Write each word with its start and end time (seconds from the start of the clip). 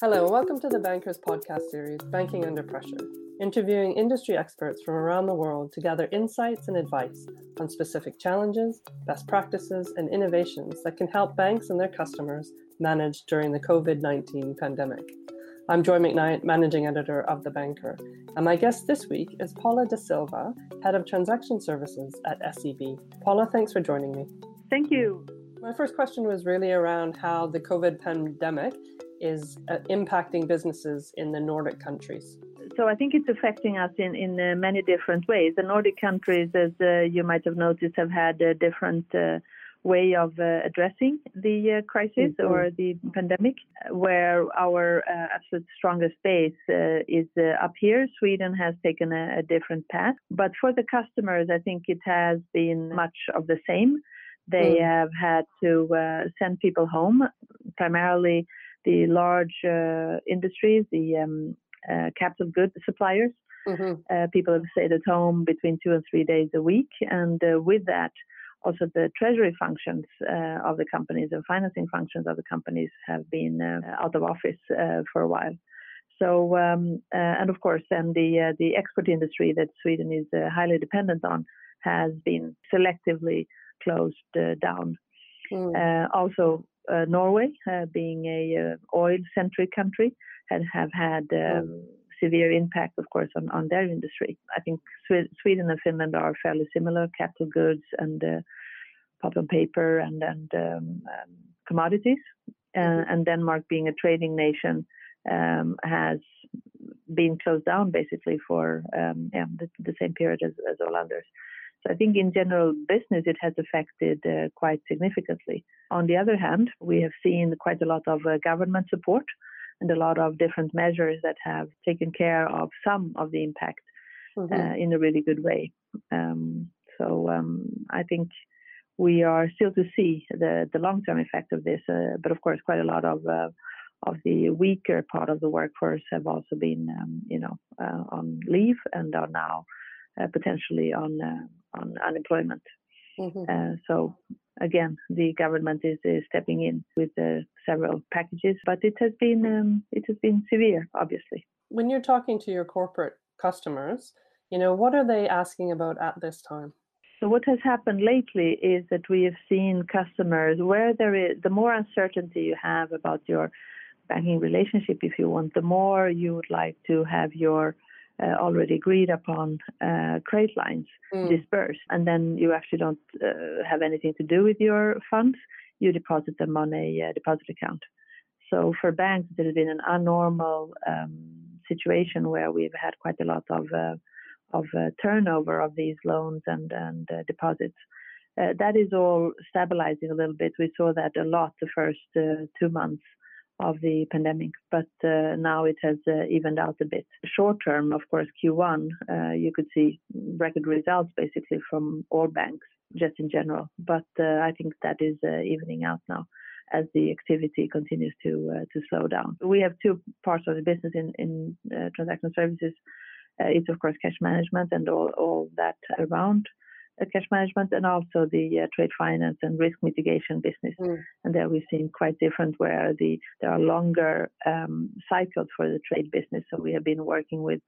Hello, 0.00 0.22
and 0.22 0.30
welcome 0.30 0.60
to 0.60 0.68
the 0.68 0.78
Bankers 0.78 1.18
podcast 1.18 1.72
series, 1.72 2.00
Banking 2.12 2.44
Under 2.44 2.62
Pressure, 2.62 3.00
interviewing 3.40 3.94
industry 3.94 4.36
experts 4.36 4.80
from 4.84 4.94
around 4.94 5.26
the 5.26 5.34
world 5.34 5.72
to 5.72 5.80
gather 5.80 6.08
insights 6.12 6.68
and 6.68 6.76
advice 6.76 7.26
on 7.58 7.68
specific 7.68 8.16
challenges, 8.16 8.80
best 9.08 9.26
practices, 9.26 9.92
and 9.96 10.08
innovations 10.14 10.84
that 10.84 10.96
can 10.96 11.08
help 11.08 11.34
banks 11.34 11.70
and 11.70 11.80
their 11.80 11.88
customers 11.88 12.52
manage 12.78 13.24
during 13.24 13.50
the 13.50 13.58
COVID 13.58 14.00
19 14.00 14.54
pandemic. 14.60 15.02
I'm 15.68 15.82
Joy 15.82 15.98
Macknight, 15.98 16.44
Managing 16.44 16.86
Editor 16.86 17.22
of 17.22 17.42
The 17.42 17.50
Banker, 17.50 17.98
and 18.36 18.44
my 18.44 18.54
guest 18.54 18.86
this 18.86 19.08
week 19.08 19.34
is 19.40 19.52
Paula 19.54 19.84
da 19.84 19.96
Silva, 19.96 20.54
Head 20.84 20.94
of 20.94 21.06
Transaction 21.06 21.60
Services 21.60 22.14
at 22.24 22.38
SEB. 22.54 23.00
Paula, 23.24 23.48
thanks 23.50 23.72
for 23.72 23.80
joining 23.80 24.12
me. 24.12 24.26
Thank 24.70 24.92
you. 24.92 25.26
My 25.60 25.74
first 25.74 25.96
question 25.96 26.22
was 26.22 26.44
really 26.44 26.70
around 26.70 27.16
how 27.16 27.48
the 27.48 27.58
COVID 27.58 27.98
pandemic 27.98 28.74
is 29.20 29.58
uh, 29.68 29.78
impacting 29.90 30.46
businesses 30.46 31.12
in 31.16 31.32
the 31.32 31.40
Nordic 31.40 31.78
countries? 31.80 32.38
So 32.76 32.86
I 32.86 32.94
think 32.94 33.14
it's 33.14 33.28
affecting 33.28 33.78
us 33.78 33.90
in, 33.98 34.14
in 34.14 34.38
uh, 34.38 34.54
many 34.56 34.82
different 34.82 35.26
ways. 35.26 35.54
The 35.56 35.62
Nordic 35.62 36.00
countries, 36.00 36.50
as 36.54 36.70
uh, 36.80 37.00
you 37.00 37.24
might 37.24 37.44
have 37.44 37.56
noticed, 37.56 37.94
have 37.96 38.10
had 38.10 38.40
a 38.40 38.54
different 38.54 39.06
uh, 39.14 39.38
way 39.82 40.14
of 40.14 40.38
uh, 40.38 40.60
addressing 40.64 41.18
the 41.34 41.78
uh, 41.78 41.82
crisis 41.82 42.32
mm-hmm. 42.38 42.46
or 42.46 42.70
the 42.70 42.96
pandemic, 43.14 43.54
where 43.90 44.46
our 44.56 45.02
absolute 45.08 45.66
strongest 45.76 46.16
base 46.22 46.52
is 47.08 47.26
up 47.62 47.72
here. 47.80 48.06
Sweden 48.18 48.54
has 48.54 48.74
taken 48.84 49.12
a, 49.12 49.38
a 49.38 49.42
different 49.42 49.88
path. 49.88 50.16
But 50.30 50.52
for 50.60 50.72
the 50.72 50.84
customers, 50.90 51.48
I 51.52 51.58
think 51.58 51.84
it 51.88 52.00
has 52.04 52.38
been 52.52 52.94
much 52.94 53.16
of 53.34 53.46
the 53.46 53.58
same. 53.66 54.00
They 54.46 54.76
mm. 54.80 54.82
have 54.82 55.10
had 55.18 55.44
to 55.62 55.88
send 56.38 56.58
people 56.60 56.86
home, 56.86 57.22
primarily 57.76 58.46
the 58.84 59.06
large 59.06 59.54
uh, 59.64 60.18
industries, 60.26 60.84
the 60.90 61.16
um, 61.16 61.56
uh, 61.90 62.10
capital 62.18 62.50
goods 62.52 62.72
suppliers. 62.84 63.30
Mm-hmm. 63.66 64.00
Uh, 64.10 64.26
people 64.32 64.54
have 64.54 64.62
stayed 64.72 64.92
at 64.92 65.00
home 65.06 65.44
between 65.44 65.78
two 65.82 65.92
and 65.92 66.02
three 66.10 66.24
days 66.24 66.48
a 66.54 66.62
week, 66.62 66.88
and 67.02 67.40
with 67.64 67.84
that, 67.86 68.12
also 68.62 68.86
the 68.94 69.10
treasury 69.16 69.54
functions 69.58 70.04
uh, 70.28 70.58
of 70.64 70.76
the 70.78 70.86
companies 70.90 71.28
and 71.32 71.44
financing 71.46 71.86
functions 71.92 72.26
of 72.26 72.36
the 72.36 72.42
companies 72.50 72.90
have 73.06 73.28
been 73.30 73.60
uh, 73.60 74.02
out 74.02 74.14
of 74.14 74.22
office 74.22 74.58
uh, 74.72 75.02
for 75.12 75.22
a 75.22 75.28
while. 75.28 75.54
So, 76.20 76.56
um, 76.56 77.00
and 77.12 77.48
of 77.48 77.60
course, 77.60 77.82
then 77.90 78.12
the 78.14 78.54
the 78.58 78.74
export 78.74 79.08
industry 79.08 79.54
that 79.56 79.68
Sweden 79.82 80.12
is 80.12 80.26
highly 80.52 80.78
dependent 80.78 81.24
on 81.24 81.44
has 81.82 82.12
been 82.24 82.56
selectively 82.74 83.46
closed 83.82 84.16
down. 84.60 84.96
Mm. 85.52 86.08
also, 86.12 86.46
uh, 86.52 86.77
Norway, 87.08 87.50
uh, 87.70 87.86
being 87.86 88.24
a 88.26 88.72
uh, 88.72 88.96
oil-centric 88.96 89.70
country, 89.74 90.14
had 90.48 90.62
have 90.72 90.90
had 90.92 91.26
um, 91.32 91.66
mm. 91.68 91.82
severe 92.22 92.50
impact, 92.50 92.98
of 92.98 93.08
course, 93.10 93.30
on, 93.36 93.48
on 93.50 93.68
their 93.68 93.84
industry. 93.84 94.38
I 94.56 94.60
think 94.60 94.80
Sweden 95.42 95.70
and 95.70 95.80
Finland 95.82 96.14
are 96.14 96.34
fairly 96.42 96.66
similar, 96.72 97.08
capital 97.16 97.46
goods 97.46 97.82
and 97.98 98.22
pulp 99.20 99.36
and 99.36 99.48
paper 99.48 99.98
and 99.98 100.22
and 100.22 100.50
um, 100.54 101.02
um, 101.14 101.30
commodities. 101.66 102.18
Mm-hmm. 102.76 103.12
and 103.12 103.24
Denmark, 103.24 103.64
being 103.68 103.88
a 103.88 103.92
trading 103.92 104.36
nation, 104.36 104.86
um, 105.30 105.76
has 105.82 106.18
been 107.12 107.38
closed 107.42 107.64
down 107.64 107.90
basically 107.90 108.38
for 108.46 108.82
um, 108.96 109.30
yeah, 109.32 109.46
the, 109.58 109.68
the, 109.78 109.94
same 110.00 110.14
period 110.14 110.40
as, 110.44 110.52
as 110.70 110.76
all 110.80 110.94
others. 110.94 111.24
So 111.86 111.92
I 111.92 111.96
think 111.96 112.16
in 112.16 112.32
general 112.32 112.74
business 112.88 113.24
it 113.26 113.36
has 113.40 113.52
affected 113.58 114.20
uh, 114.26 114.48
quite 114.54 114.80
significantly. 114.90 115.64
On 115.90 116.06
the 116.06 116.16
other 116.16 116.36
hand, 116.36 116.70
we 116.80 117.02
have 117.02 117.12
seen 117.22 117.54
quite 117.58 117.80
a 117.82 117.86
lot 117.86 118.02
of 118.06 118.20
uh, 118.26 118.38
government 118.42 118.86
support 118.90 119.24
and 119.80 119.90
a 119.90 119.96
lot 119.96 120.18
of 120.18 120.38
different 120.38 120.74
measures 120.74 121.20
that 121.22 121.36
have 121.42 121.68
taken 121.86 122.10
care 122.10 122.48
of 122.48 122.70
some 122.84 123.14
of 123.16 123.30
the 123.30 123.44
impact 123.44 123.80
mm-hmm. 124.36 124.52
uh, 124.52 124.74
in 124.74 124.92
a 124.92 124.98
really 124.98 125.22
good 125.22 125.42
way. 125.42 125.72
Um, 126.10 126.68
so 126.98 127.28
um, 127.28 127.66
I 127.90 128.02
think 128.02 128.28
we 128.96 129.22
are 129.22 129.48
still 129.54 129.72
to 129.72 129.84
see 129.94 130.26
the, 130.30 130.68
the 130.72 130.80
long 130.80 131.04
term 131.04 131.20
effect 131.20 131.52
of 131.52 131.62
this, 131.62 131.80
uh, 131.88 132.16
but 132.20 132.32
of 132.32 132.40
course, 132.40 132.58
quite 132.64 132.80
a 132.80 132.84
lot 132.84 133.04
of 133.04 133.24
uh, 133.26 133.48
of 134.04 134.16
the 134.24 134.50
weaker 134.50 135.04
part 135.10 135.28
of 135.28 135.40
the 135.40 135.48
workforce 135.48 136.02
have 136.12 136.26
also 136.26 136.54
been, 136.56 136.88
um, 137.00 137.22
you 137.26 137.38
know, 137.40 137.56
uh, 137.82 138.04
on 138.10 138.38
leave 138.46 138.76
and 138.92 139.14
are 139.14 139.26
now 139.28 139.64
potentially 140.32 140.92
on 140.92 141.48
on 141.74 141.94
unemployment. 142.06 142.62
Mm-hmm. 143.18 143.44
Uh, 143.48 143.76
so 143.86 144.16
again, 144.60 144.96
the 145.10 145.32
government 145.34 145.80
is, 145.84 145.98
is 146.04 146.24
stepping 146.28 146.62
in 146.62 146.84
with 146.96 147.10
uh, 147.20 147.42
several 147.66 148.02
packages, 148.12 148.56
but 148.64 148.78
it 148.82 148.94
has 148.98 149.12
been 149.18 149.44
um, 149.46 149.82
it 149.92 150.04
has 150.08 150.16
been 150.22 150.44
severe, 150.52 150.88
obviously. 150.94 151.46
When 151.68 151.90
you're 151.90 152.00
talking 152.00 152.38
to 152.40 152.50
your 152.50 152.64
corporate 152.64 153.14
customers, 153.40 154.12
you 154.50 154.58
know 154.58 154.74
what 154.74 154.94
are 154.94 155.06
they 155.06 155.28
asking 155.28 155.72
about 155.72 156.00
at 156.00 156.20
this 156.20 156.42
time? 156.42 156.72
So 157.20 157.28
what 157.28 157.44
has 157.46 157.58
happened 157.64 158.00
lately 158.00 158.58
is 158.62 158.84
that 158.90 159.08
we 159.08 159.24
have 159.24 159.34
seen 159.48 159.82
customers 159.90 160.58
where 160.60 160.94
there 160.94 161.14
is 161.14 161.38
the 161.42 161.50
more 161.50 161.74
uncertainty 161.74 162.42
you 162.42 162.56
have 162.62 162.92
about 162.92 163.22
your 163.26 163.50
banking 164.08 164.38
relationship, 164.38 164.98
if 165.02 165.18
you 165.18 165.28
want, 165.28 165.54
the 165.54 165.62
more 165.62 166.08
you 166.08 166.34
would 166.36 166.50
like 166.50 166.76
to 166.86 167.04
have 167.04 167.34
your 167.34 167.74
uh, 168.22 168.34
already 168.40 168.74
agreed 168.74 169.10
upon 169.10 169.58
uh, 169.80 170.18
credit 170.24 170.50
lines 170.56 170.86
mm. 171.14 171.28
dispersed, 171.28 171.80
and 171.90 172.06
then 172.06 172.36
you 172.36 172.52
actually 172.52 172.78
don't 172.78 172.98
uh, 173.22 173.62
have 173.68 173.82
anything 173.82 174.14
to 174.16 174.24
do 174.24 174.42
with 174.42 174.56
your 174.60 174.96
funds. 175.10 175.38
You 175.80 175.92
deposit 175.92 176.36
them 176.38 176.56
on 176.56 176.74
a 176.74 177.08
uh, 177.08 177.12
deposit 177.12 177.46
account. 177.48 177.80
So 178.50 178.74
for 178.80 178.92
banks, 178.92 179.28
it 179.38 179.44
has 179.44 179.54
been 179.54 179.68
an 179.68 179.80
abnormal 179.88 180.72
um, 180.86 181.60
situation 181.68 182.28
where 182.28 182.50
we've 182.50 182.74
had 182.80 182.98
quite 182.98 183.20
a 183.20 183.24
lot 183.24 183.44
of 183.50 183.66
uh, 183.72 183.94
of 184.52 184.64
uh, 184.76 184.90
turnover 185.00 185.60
of 185.60 185.76
these 185.76 185.96
loans 186.04 186.42
and 186.46 186.72
and 186.72 187.08
deposits. 187.26 187.78
that 188.36 188.76
is 188.76 188.92
all 188.92 189.32
stabilizing 189.50 190.10
a 190.10 190.18
little 190.20 190.38
bit. 190.44 190.52
We 190.58 190.72
saw 190.76 190.92
that 190.94 191.16
a 191.16 191.24
lot 191.24 191.52
the 191.60 191.68
first 191.74 192.04
two 192.14 192.70
months 192.80 193.04
of 193.60 193.80
the 193.80 194.06
pandemic, 194.10 194.50
but 194.70 194.86
uh, 195.04 195.34
now 195.36 195.64
it 195.64 195.76
has 195.82 195.96
uh, 196.06 196.24
evened 196.30 196.58
out 196.58 196.76
a 196.80 196.84
bit. 196.84 197.06
Short 197.24 197.56
term, 197.64 197.92
of 197.92 198.02
course, 198.10 198.28
Q1, 198.42 198.88
uh, 199.10 199.32
you 199.32 199.52
could 199.54 199.66
see 199.74 200.00
record 200.36 200.66
results 200.66 201.10
basically 201.16 201.58
from 201.68 202.04
all 202.10 202.28
banks, 202.28 202.66
just 202.94 203.14
in 203.18 203.28
general. 203.28 203.68
But 203.78 204.06
uh, 204.20 204.40
I 204.48 204.52
think 204.56 204.74
that 204.82 204.96
is 205.00 205.16
uh, 205.24 205.40
evening 205.40 205.84
out 205.84 206.00
now 206.08 206.26
as 206.72 206.84
the 206.92 207.10
activity 207.10 207.66
continues 207.66 208.14
to 208.22 208.52
uh, 208.54 208.64
to 208.72 208.80
slow 208.90 209.06
down. 209.06 209.38
We 209.42 209.60
have 209.60 209.72
two 209.82 210.00
parts 210.24 210.44
of 210.46 210.54
the 210.56 210.62
business 210.62 210.92
in 210.94 211.12
in 211.18 211.56
transaction 211.96 212.32
services. 212.34 212.74
it's 213.40 213.68
of 213.68 213.78
course 213.78 213.96
cash 214.02 214.18
management 214.20 214.68
and 214.72 214.88
all 214.88 215.10
all 215.16 215.48
that 215.56 215.78
around 215.98 216.46
cash 217.06 217.26
management 217.30 217.70
and 217.72 217.86
also 217.86 218.26
the 218.30 218.60
uh, 218.60 218.66
trade 218.74 218.90
finance 218.98 219.38
and 219.42 219.58
risk 219.58 219.78
mitigation 219.82 220.40
business. 220.40 220.74
Mm. 220.80 221.02
And 221.24 221.34
there 221.34 221.48
we've 221.48 221.62
seen 221.70 221.90
quite 221.92 222.18
different 222.18 222.54
where 222.58 222.92
the 222.98 223.18
there 223.40 223.50
are 223.50 223.58
longer 223.58 224.30
um, 224.46 224.90
cycles 225.08 225.48
for 225.56 225.68
the 225.68 225.80
trade 225.86 226.10
business. 226.10 226.44
So 226.50 226.60
we 226.60 226.72
have 226.72 226.84
been 226.84 227.04
working 227.04 227.42
with 227.42 227.60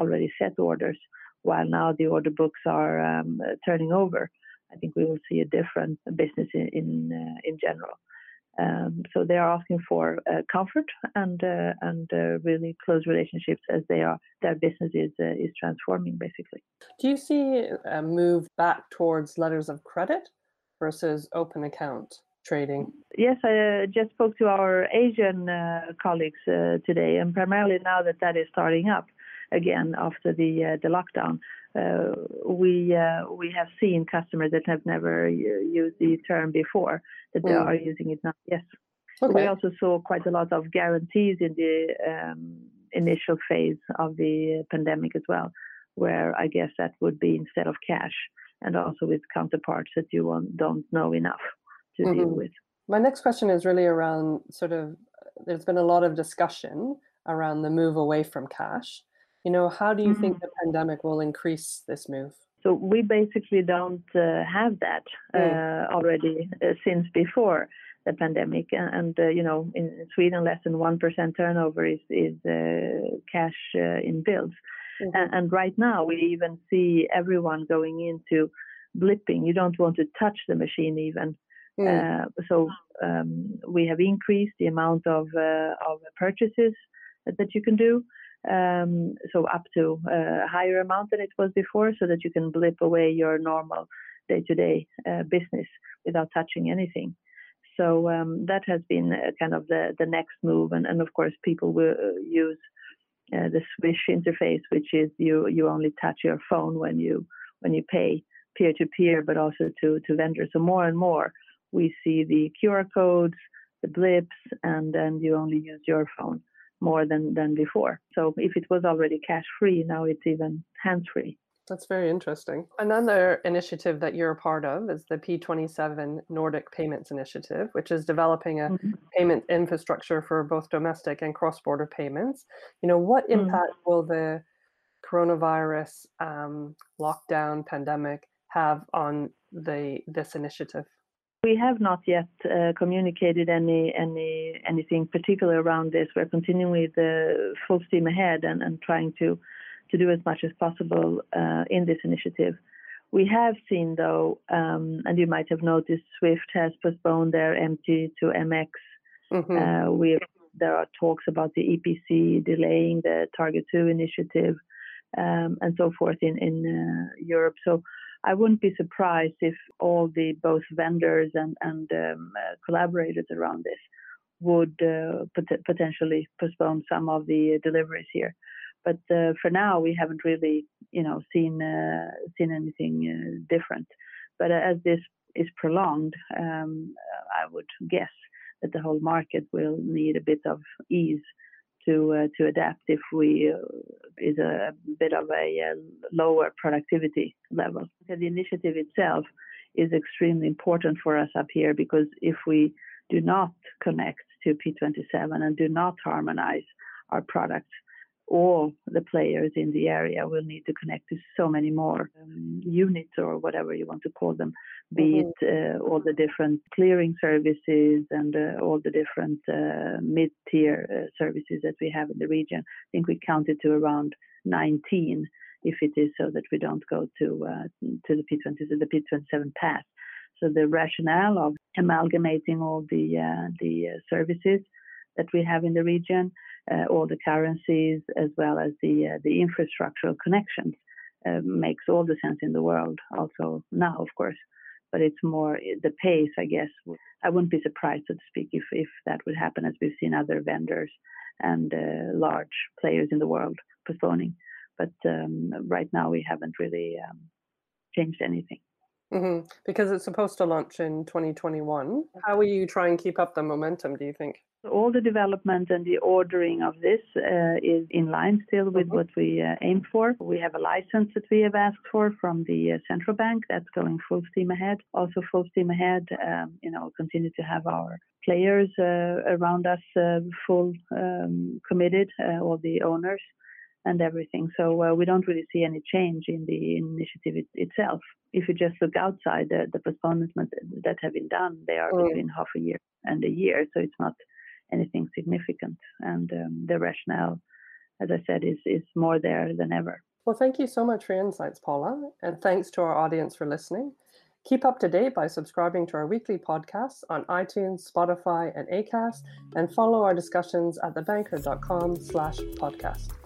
already 0.00 0.32
set 0.38 0.58
orders, 0.58 0.98
while 1.42 1.68
now 1.68 1.92
the 1.92 2.06
order 2.06 2.30
books 2.30 2.60
are 2.66 3.00
um, 3.00 3.40
turning 3.64 3.92
over. 3.92 4.30
I 4.72 4.76
think 4.76 4.94
we 4.96 5.04
will 5.04 5.18
see 5.30 5.40
a 5.40 5.44
different 5.44 5.98
business 6.16 6.48
in 6.54 6.68
in, 6.72 7.10
uh, 7.12 7.40
in 7.44 7.58
general. 7.60 7.98
Um, 8.58 9.02
so 9.12 9.24
they 9.24 9.36
are 9.36 9.52
asking 9.52 9.80
for 9.88 10.18
uh, 10.30 10.42
comfort 10.50 10.86
and 11.14 11.42
uh, 11.42 11.72
and 11.82 12.08
uh, 12.12 12.38
really 12.42 12.76
close 12.84 13.06
relationships 13.06 13.62
as 13.70 13.82
they 13.88 14.02
are 14.02 14.18
their 14.42 14.54
business 14.54 14.90
is 14.94 15.12
uh, 15.20 15.26
is 15.26 15.50
transforming 15.58 16.16
basically. 16.18 16.62
Do 17.00 17.08
you 17.08 17.16
see 17.16 17.68
a 17.90 18.02
move 18.02 18.48
back 18.56 18.84
towards 18.90 19.38
letters 19.38 19.68
of 19.68 19.84
credit 19.84 20.28
versus 20.78 21.28
open 21.34 21.64
account 21.64 22.20
trading? 22.46 22.92
Yes, 23.18 23.36
I 23.44 23.82
uh, 23.82 23.86
just 23.86 24.10
spoke 24.10 24.38
to 24.38 24.46
our 24.46 24.86
Asian 24.92 25.48
uh, 25.48 25.92
colleagues 26.02 26.40
today, 26.46 27.18
and 27.18 27.34
primarily 27.34 27.78
now 27.82 28.02
that 28.02 28.20
that 28.20 28.36
is 28.36 28.46
starting 28.50 28.88
up 28.88 29.06
again 29.52 29.94
after 29.98 30.32
the 30.32 30.78
the 30.82 30.88
lockdown. 30.88 31.38
Uh, 31.76 32.14
we 32.46 32.94
uh, 32.94 33.22
we 33.30 33.52
have 33.56 33.66
seen 33.80 34.06
customers 34.06 34.50
that 34.52 34.62
have 34.66 34.84
never 34.86 35.28
used 35.28 35.96
the 35.98 36.16
term 36.28 36.50
before 36.50 37.02
that 37.34 37.42
mm. 37.42 37.48
they 37.48 37.54
are 37.54 37.74
using 37.74 38.10
it 38.10 38.20
now. 38.24 38.32
Yes. 38.46 38.62
Okay. 39.22 39.42
We 39.42 39.46
also 39.46 39.70
saw 39.80 39.98
quite 39.98 40.26
a 40.26 40.30
lot 40.30 40.52
of 40.52 40.70
guarantees 40.70 41.38
in 41.40 41.54
the 41.56 41.94
um, 42.06 42.58
initial 42.92 43.36
phase 43.48 43.78
of 43.98 44.16
the 44.16 44.64
pandemic 44.70 45.16
as 45.16 45.22
well, 45.28 45.50
where 45.94 46.34
I 46.38 46.46
guess 46.46 46.70
that 46.78 46.94
would 47.00 47.18
be 47.18 47.36
instead 47.36 47.66
of 47.66 47.76
cash, 47.86 48.14
and 48.62 48.76
also 48.76 49.06
with 49.06 49.22
counterparts 49.32 49.90
that 49.96 50.06
you 50.12 50.48
don't 50.56 50.84
know 50.92 51.12
enough 51.12 51.40
to 51.96 52.04
mm-hmm. 52.04 52.18
deal 52.18 52.28
with. 52.28 52.52
My 52.88 52.98
next 52.98 53.22
question 53.22 53.50
is 53.50 53.64
really 53.64 53.84
around 53.84 54.40
sort 54.50 54.72
of. 54.72 54.96
There's 55.44 55.64
been 55.64 55.76
a 55.76 55.82
lot 55.82 56.04
of 56.04 56.14
discussion 56.14 56.96
around 57.26 57.62
the 57.62 57.70
move 57.70 57.96
away 57.96 58.22
from 58.22 58.46
cash. 58.46 59.02
You 59.46 59.52
know, 59.52 59.68
how 59.68 59.94
do 59.94 60.02
you 60.02 60.08
mm-hmm. 60.08 60.20
think 60.22 60.40
the 60.40 60.48
pandemic 60.60 61.04
will 61.04 61.20
increase 61.20 61.84
this 61.86 62.08
move? 62.08 62.32
So 62.64 62.72
we 62.72 63.00
basically 63.02 63.62
don't 63.62 64.02
uh, 64.12 64.42
have 64.42 64.80
that 64.80 65.04
mm. 65.32 65.38
uh, 65.38 65.94
already 65.94 66.50
uh, 66.60 66.74
since 66.84 67.06
before. 67.14 67.68
the 68.06 68.12
pandemic. 68.12 68.66
And, 68.72 69.14
uh, 69.18 69.28
you 69.28 69.44
know, 69.48 69.70
in, 69.74 69.86
Sweden, 70.14 70.42
less 70.42 70.60
than 70.64 70.74
1% 70.74 71.36
turnover 71.36 71.84
is, 71.86 72.02
is 72.10 72.34
uh, 72.44 73.18
cash 73.30 73.58
uh, 73.76 74.00
in 74.08 74.24
bills. 74.24 74.54
Mm-hmm. 75.00 75.16
And, 75.18 75.28
and, 75.36 75.52
right 75.52 75.76
now, 75.76 75.98
we 76.10 76.16
even 76.34 76.58
see 76.68 77.08
everyone 77.20 77.66
going 77.68 77.96
into 78.10 78.50
blipping. 78.98 79.46
You 79.48 79.54
don't 79.60 79.78
want 79.78 79.94
to 79.96 80.06
touch 80.18 80.38
the 80.48 80.56
machine 80.56 80.98
even. 80.98 81.36
Mm. 81.78 82.32
so 82.48 82.70
um, 83.04 83.30
we 83.68 83.86
have 83.90 84.00
increased 84.00 84.56
the 84.58 84.68
amount 84.74 85.06
of, 85.06 85.26
uh, 85.36 85.72
of 85.90 85.96
purchases 86.24 86.74
that 87.38 87.54
you 87.54 87.62
can 87.62 87.76
do. 87.76 88.02
Um, 88.50 89.14
so 89.32 89.44
up 89.46 89.64
to 89.74 90.00
a 90.08 90.46
higher 90.46 90.80
amount 90.80 91.10
than 91.10 91.20
it 91.20 91.30
was 91.38 91.50
before, 91.54 91.92
so 91.98 92.06
that 92.06 92.24
you 92.24 92.30
can 92.30 92.50
blip 92.50 92.76
away 92.80 93.10
your 93.10 93.38
normal 93.38 93.88
day-to-day 94.28 94.86
uh, 95.08 95.22
business 95.24 95.66
without 96.04 96.28
touching 96.34 96.70
anything. 96.70 97.14
So 97.76 98.08
um, 98.08 98.46
that 98.46 98.62
has 98.66 98.80
been 98.88 99.12
uh, 99.12 99.32
kind 99.38 99.54
of 99.54 99.66
the, 99.66 99.94
the 99.98 100.06
next 100.06 100.36
move, 100.42 100.72
and, 100.72 100.86
and 100.86 101.00
of 101.00 101.12
course 101.12 101.32
people 101.44 101.72
will 101.72 101.92
uh, 101.92 102.20
use 102.22 102.58
uh, 103.34 103.48
the 103.48 103.60
Swish 103.76 104.06
interface, 104.08 104.62
which 104.70 104.88
is 104.92 105.10
you 105.18 105.48
you 105.48 105.68
only 105.68 105.92
touch 106.00 106.20
your 106.24 106.38
phone 106.48 106.78
when 106.78 106.98
you 106.98 107.26
when 107.60 107.74
you 107.74 107.82
pay 107.82 108.22
peer 108.56 108.72
to 108.78 108.86
peer, 108.86 109.22
but 109.22 109.36
also 109.36 109.70
to 109.80 110.00
to 110.06 110.16
vendors. 110.16 110.48
So 110.52 110.58
more 110.60 110.86
and 110.86 110.96
more 110.96 111.32
we 111.72 111.94
see 112.02 112.24
the 112.24 112.52
QR 112.62 112.86
codes, 112.94 113.34
the 113.82 113.88
blips, 113.88 114.36
and 114.62 114.94
then 114.94 115.18
you 115.20 115.36
only 115.36 115.58
use 115.58 115.80
your 115.86 116.06
phone 116.18 116.40
more 116.80 117.06
than 117.06 117.34
than 117.34 117.54
before. 117.54 118.00
So 118.14 118.34
if 118.36 118.56
it 118.56 118.64
was 118.70 118.84
already 118.84 119.20
cash 119.26 119.44
free, 119.58 119.84
now 119.86 120.04
it's 120.04 120.26
even 120.26 120.64
hands 120.82 121.06
free. 121.12 121.38
That's 121.68 121.86
very 121.86 122.08
interesting. 122.10 122.66
Another 122.78 123.40
initiative 123.44 123.98
that 123.98 124.14
you're 124.14 124.30
a 124.30 124.36
part 124.36 124.64
of 124.64 124.88
is 124.88 125.04
the 125.10 125.16
P27 125.16 126.20
Nordic 126.28 126.70
Payments 126.70 127.10
Initiative, 127.10 127.68
which 127.72 127.90
is 127.90 128.04
developing 128.04 128.60
a 128.60 128.68
mm-hmm. 128.68 128.90
payment 129.16 129.42
infrastructure 129.50 130.22
for 130.22 130.44
both 130.44 130.70
domestic 130.70 131.22
and 131.22 131.34
cross-border 131.34 131.86
payments. 131.88 132.44
You 132.82 132.88
know, 132.88 132.98
what 132.98 133.24
mm-hmm. 133.24 133.40
impact 133.40 133.72
mm-hmm. 133.72 133.90
will 133.90 134.02
the 134.04 134.42
coronavirus 135.10 136.06
um, 136.20 136.76
lockdown 137.00 137.66
pandemic 137.66 138.28
have 138.48 138.82
on 138.94 139.30
the 139.50 139.98
this 140.06 140.36
initiative? 140.36 140.84
We 141.46 141.54
have 141.66 141.78
not 141.80 142.00
yet 142.08 142.30
uh, 142.44 142.72
communicated 142.76 143.48
any 143.48 143.94
any 144.04 144.60
anything 144.68 145.06
particular 145.06 145.62
around 145.62 145.92
this. 145.92 146.08
We're 146.16 146.34
continuing 146.36 146.72
with 146.72 146.94
the 146.96 147.54
full 147.64 147.80
steam 147.86 148.08
ahead 148.08 148.40
and, 148.42 148.58
and 148.64 148.82
trying 148.82 149.12
to 149.20 149.38
to 149.90 149.96
do 149.96 150.10
as 150.10 150.18
much 150.28 150.40
as 150.42 150.50
possible 150.58 151.10
uh, 151.40 151.64
in 151.70 151.86
this 151.86 152.00
initiative. 152.02 152.54
We 153.12 153.24
have 153.38 153.54
seen, 153.68 153.94
though, 153.94 154.40
um, 154.58 155.02
and 155.04 155.16
you 155.20 155.28
might 155.28 155.48
have 155.50 155.62
noticed, 155.62 156.02
Swift 156.18 156.50
has 156.54 156.72
postponed 156.82 157.32
their 157.32 157.52
MT 157.56 158.12
to 158.18 158.26
MX. 158.26 158.70
Mm-hmm. 159.32 159.56
Uh, 159.56 159.92
we, 159.92 160.18
there 160.58 160.74
are 160.74 160.88
talks 160.98 161.24
about 161.28 161.54
the 161.54 161.64
EPC 161.72 162.44
delaying 162.44 163.02
the 163.04 163.28
Target 163.36 163.66
2 163.72 163.86
initiative 163.86 164.56
um, 165.16 165.58
and 165.60 165.74
so 165.78 165.92
forth 165.96 166.18
in, 166.22 166.36
in 166.38 166.54
uh, 166.76 167.14
Europe. 167.24 167.54
I 168.26 168.34
wouldn't 168.34 168.60
be 168.60 168.74
surprised 168.76 169.34
if 169.40 169.54
all 169.78 170.10
the 170.14 170.32
both 170.42 170.62
vendors 170.72 171.30
and, 171.34 171.56
and 171.60 171.90
um, 171.92 172.32
uh, 172.36 172.56
collaborators 172.66 173.26
around 173.30 173.64
this 173.64 173.78
would 174.40 174.74
uh, 174.82 175.24
pot- 175.34 175.64
potentially 175.64 176.28
postpone 176.40 176.82
some 176.92 177.08
of 177.08 177.26
the 177.26 177.60
deliveries 177.62 178.08
here. 178.12 178.34
But 178.84 178.98
uh, 179.10 179.32
for 179.40 179.50
now, 179.50 179.80
we 179.80 179.96
haven't 179.98 180.24
really, 180.24 180.66
you 180.90 181.02
know, 181.02 181.22
seen 181.32 181.62
uh, 181.62 182.10
seen 182.36 182.52
anything 182.52 182.94
uh, 183.14 183.54
different. 183.54 183.86
But 184.38 184.50
as 184.50 184.76
this 184.84 185.00
is 185.34 185.46
prolonged, 185.56 186.14
um, 186.38 186.94
I 187.40 187.46
would 187.50 187.70
guess 187.88 188.14
that 188.62 188.72
the 188.72 188.82
whole 188.82 189.00
market 189.00 189.44
will 189.52 189.78
need 189.80 190.16
a 190.16 190.20
bit 190.20 190.40
of 190.46 190.60
ease 190.90 191.22
to 191.86 192.12
uh, 192.12 192.28
to 192.36 192.48
adapt 192.48 192.82
if 192.88 193.00
we 193.12 193.52
uh, 193.52 193.58
is 194.18 194.38
a 194.38 194.72
bit 194.98 195.12
of 195.12 195.28
a, 195.30 195.58
a 195.60 195.74
lower 196.12 196.52
productivity 196.56 197.36
level. 197.50 197.84
The 198.08 198.26
initiative 198.26 198.74
itself 198.76 199.24
is 199.74 199.92
extremely 199.92 200.46
important 200.46 200.98
for 201.02 201.16
us 201.16 201.28
up 201.38 201.46
here 201.52 201.74
because 201.74 202.06
if 202.22 202.36
we 202.46 202.72
do 203.10 203.20
not 203.20 203.52
connect 203.82 204.22
to 204.44 204.54
P27 204.54 205.04
and 205.12 205.56
do 205.56 205.68
not 205.68 205.96
harmonize 206.02 206.64
our 207.10 207.22
products, 207.22 207.70
all 208.28 208.72
the 208.86 209.02
players 209.02 209.52
in 209.54 209.70
the 209.72 209.88
area 209.88 210.26
will 210.26 210.42
need 210.42 210.64
to 210.66 210.72
connect 210.72 211.08
to 211.08 211.16
so 211.36 211.48
many 211.48 211.70
more 211.70 212.10
um, 212.20 212.60
units 212.64 213.12
or 213.18 213.38
whatever 213.38 213.72
you 213.72 213.86
want 213.86 214.02
to 214.02 214.10
call 214.10 214.34
them, 214.34 214.52
be 214.94 215.22
mm-hmm. 215.22 215.28
it 215.44 215.76
uh, 215.76 215.78
all 215.78 216.00
the 216.04 216.12
different 216.12 216.60
clearing 216.74 217.14
services 217.20 218.04
and 218.10 218.34
uh, 218.34 218.60
all 218.60 218.80
the 218.82 218.90
different 218.90 219.38
uh, 219.48 219.98
mid 220.02 220.30
tier 220.50 220.88
uh, 220.90 221.06
services 221.22 221.60
that 221.62 221.74
we 221.80 221.92
have 221.94 222.10
in 222.10 222.18
the 222.18 222.26
region. 222.26 222.60
I 222.66 222.88
think 222.90 223.06
we 223.06 223.18
counted 223.24 223.58
to 223.62 223.70
around 223.70 224.14
19 224.44 225.26
if 225.62 225.76
it 225.80 225.92
is 225.96 226.10
so 226.18 226.30
that 226.32 226.44
we 226.50 226.58
don't 226.58 226.82
go 226.90 227.08
to 227.20 227.46
uh, 227.48 227.86
to 228.06 228.16
the 228.16 228.24
P20 228.30 228.58
to 228.68 228.76
the 228.76 228.86
P27 228.86 229.54
path. 229.54 229.84
So 230.38 230.50
the 230.52 230.66
rationale 230.66 231.38
of 231.38 231.54
amalgamating 231.78 232.60
all 232.60 232.84
the 232.90 233.18
uh, 233.18 233.48
the 233.60 234.00
services 234.10 234.60
that 235.16 235.26
we 235.32 235.44
have 235.44 235.64
in 235.64 235.74
the 235.74 235.84
region 235.84 236.32
all 236.88 237.06
the 237.06 237.18
currencies 237.24 238.00
as 238.16 238.30
well 238.36 238.58
as 238.58 238.72
the 238.82 239.08
uh, 239.14 239.18
the 239.22 239.44
infrastructural 239.44 240.16
connections 240.22 240.74
uh, 241.26 241.40
makes 241.42 241.84
all 241.88 242.04
the 242.04 242.16
sense 242.22 242.38
in 242.42 242.52
the 242.52 242.62
world. 242.62 242.98
Also 243.16 243.62
now, 243.72 243.96
of 243.98 244.08
course, 244.16 244.36
but 244.92 245.00
it's 245.00 245.22
more 245.22 245.58
the 245.82 245.92
pace, 246.02 246.30
I 246.38 246.46
guess. 246.46 246.68
I 247.22 247.30
wouldn't 247.30 247.50
be 247.50 247.60
surprised, 247.62 248.04
so 248.08 248.14
to 248.14 248.20
speak, 248.28 248.48
if 248.52 248.64
if 248.72 248.88
that 249.06 249.20
would 249.26 249.36
happen, 249.36 249.64
as 249.64 249.74
we've 249.80 249.96
seen 250.00 250.14
other 250.14 250.40
vendors 250.40 250.90
and 251.40 251.72
uh, 251.72 252.16
large 252.16 252.56
players 252.80 253.08
in 253.10 253.18
the 253.18 253.26
world 253.26 253.58
postponing. 253.86 254.34
But 254.78 254.92
um, 255.04 255.52
right 255.66 255.88
now, 255.92 256.10
we 256.10 256.24
haven't 256.28 256.58
really 256.58 256.96
um, 257.08 257.20
changed 257.94 258.20
anything. 258.22 258.60
Mm-hmm. 259.12 259.46
Because 259.64 259.90
it's 259.92 260.04
supposed 260.04 260.38
to 260.38 260.44
launch 260.44 260.80
in 260.80 261.04
2021. 261.04 262.04
How 262.24 262.36
will 262.36 262.44
you 262.44 262.66
try 262.66 262.88
and 262.88 262.98
keep 262.98 263.18
up 263.18 263.34
the 263.34 263.42
momentum, 263.42 263.96
do 263.96 264.04
you 264.04 264.12
think? 264.12 264.36
All 264.70 264.92
the 264.92 265.00
development 265.00 265.70
and 265.70 265.84
the 265.84 265.98
ordering 265.98 266.62
of 266.62 266.80
this 266.80 267.00
uh, 267.16 267.56
is 267.62 267.86
in 267.90 268.10
line 268.10 268.44
still 268.46 268.70
with 268.70 268.86
mm-hmm. 268.86 268.96
what 268.96 269.08
we 269.16 269.42
uh, 269.42 269.56
aim 269.62 269.82
for. 269.90 270.14
We 270.20 270.38
have 270.40 270.54
a 270.54 270.58
license 270.58 271.10
that 271.14 271.24
we 271.30 271.40
have 271.40 271.54
asked 271.54 271.86
for 271.90 272.12
from 272.20 272.44
the 272.46 272.72
uh, 272.72 272.78
central 272.88 273.16
bank 273.16 273.44
that's 273.48 273.68
going 273.74 273.98
full 274.08 274.22
steam 274.30 274.50
ahead. 274.50 274.78
Also, 274.94 275.22
full 275.30 275.44
steam 275.50 275.70
ahead, 275.70 276.06
um, 276.26 276.54
you 276.62 276.70
know, 276.70 276.92
continue 276.96 277.30
to 277.36 277.42
have 277.42 277.66
our 277.66 277.98
players 278.24 278.70
uh, 278.78 279.22
around 279.34 279.66
us 279.66 279.80
uh, 279.96 280.20
full 280.46 280.72
um, 280.92 281.60
committed, 281.68 282.10
uh, 282.20 282.40
all 282.42 282.58
the 282.62 282.82
owners 282.82 283.22
and 283.86 284.02
everything. 284.02 284.50
So 284.56 284.82
uh, 284.82 284.94
we 284.94 285.04
don't 285.04 285.26
really 285.28 285.46
see 285.52 285.62
any 285.64 285.80
change 285.94 286.24
in 286.28 286.44
the 286.46 286.76
initiative 286.76 287.36
it, 287.36 287.46
itself. 287.54 288.00
If 288.32 288.48
you 288.48 288.54
just 288.54 288.74
look 288.82 288.96
outside, 288.96 289.48
the, 289.48 289.66
the 289.72 289.78
postponements 289.78 290.34
that 290.82 290.96
have 291.02 291.14
been 291.14 291.28
done, 291.28 291.58
they 291.66 291.78
are 291.78 291.92
mm. 291.92 292.08
between 292.08 292.28
half 292.28 292.48
a 292.56 292.60
year 292.60 292.80
and 293.04 293.24
a 293.24 293.30
year. 293.30 293.64
So 293.72 293.80
it's 293.80 294.00
not 294.00 294.14
anything 294.72 295.08
significant. 295.14 295.76
And 296.00 296.30
um, 296.32 296.64
the 296.66 296.78
rationale, 296.78 297.40
as 298.00 298.10
I 298.10 298.22
said, 298.26 298.44
is, 298.44 298.58
is 298.66 298.82
more 298.94 299.18
there 299.18 299.50
than 299.56 299.72
ever. 299.72 300.02
Well, 300.24 300.36
thank 300.36 300.58
you 300.58 300.66
so 300.66 300.84
much 300.84 301.04
for 301.04 301.14
your 301.14 301.24
insights, 301.24 301.60
Paula. 301.60 302.10
And 302.22 302.40
thanks 302.40 302.70
to 302.72 302.82
our 302.82 302.96
audience 302.96 303.36
for 303.36 303.46
listening. 303.46 303.92
Keep 304.44 304.64
up 304.64 304.78
to 304.78 304.88
date 304.88 305.14
by 305.14 305.26
subscribing 305.26 305.86
to 305.88 305.94
our 305.94 306.06
weekly 306.06 306.38
podcasts 306.38 307.02
on 307.10 307.24
iTunes, 307.24 307.90
Spotify, 307.90 308.52
and 308.56 308.68
Acast, 308.68 309.22
and 309.56 309.72
follow 309.72 310.02
our 310.02 310.14
discussions 310.14 310.78
at 310.84 310.94
thebanker.com 310.94 311.96
slash 311.96 312.36
podcast. 312.36 313.25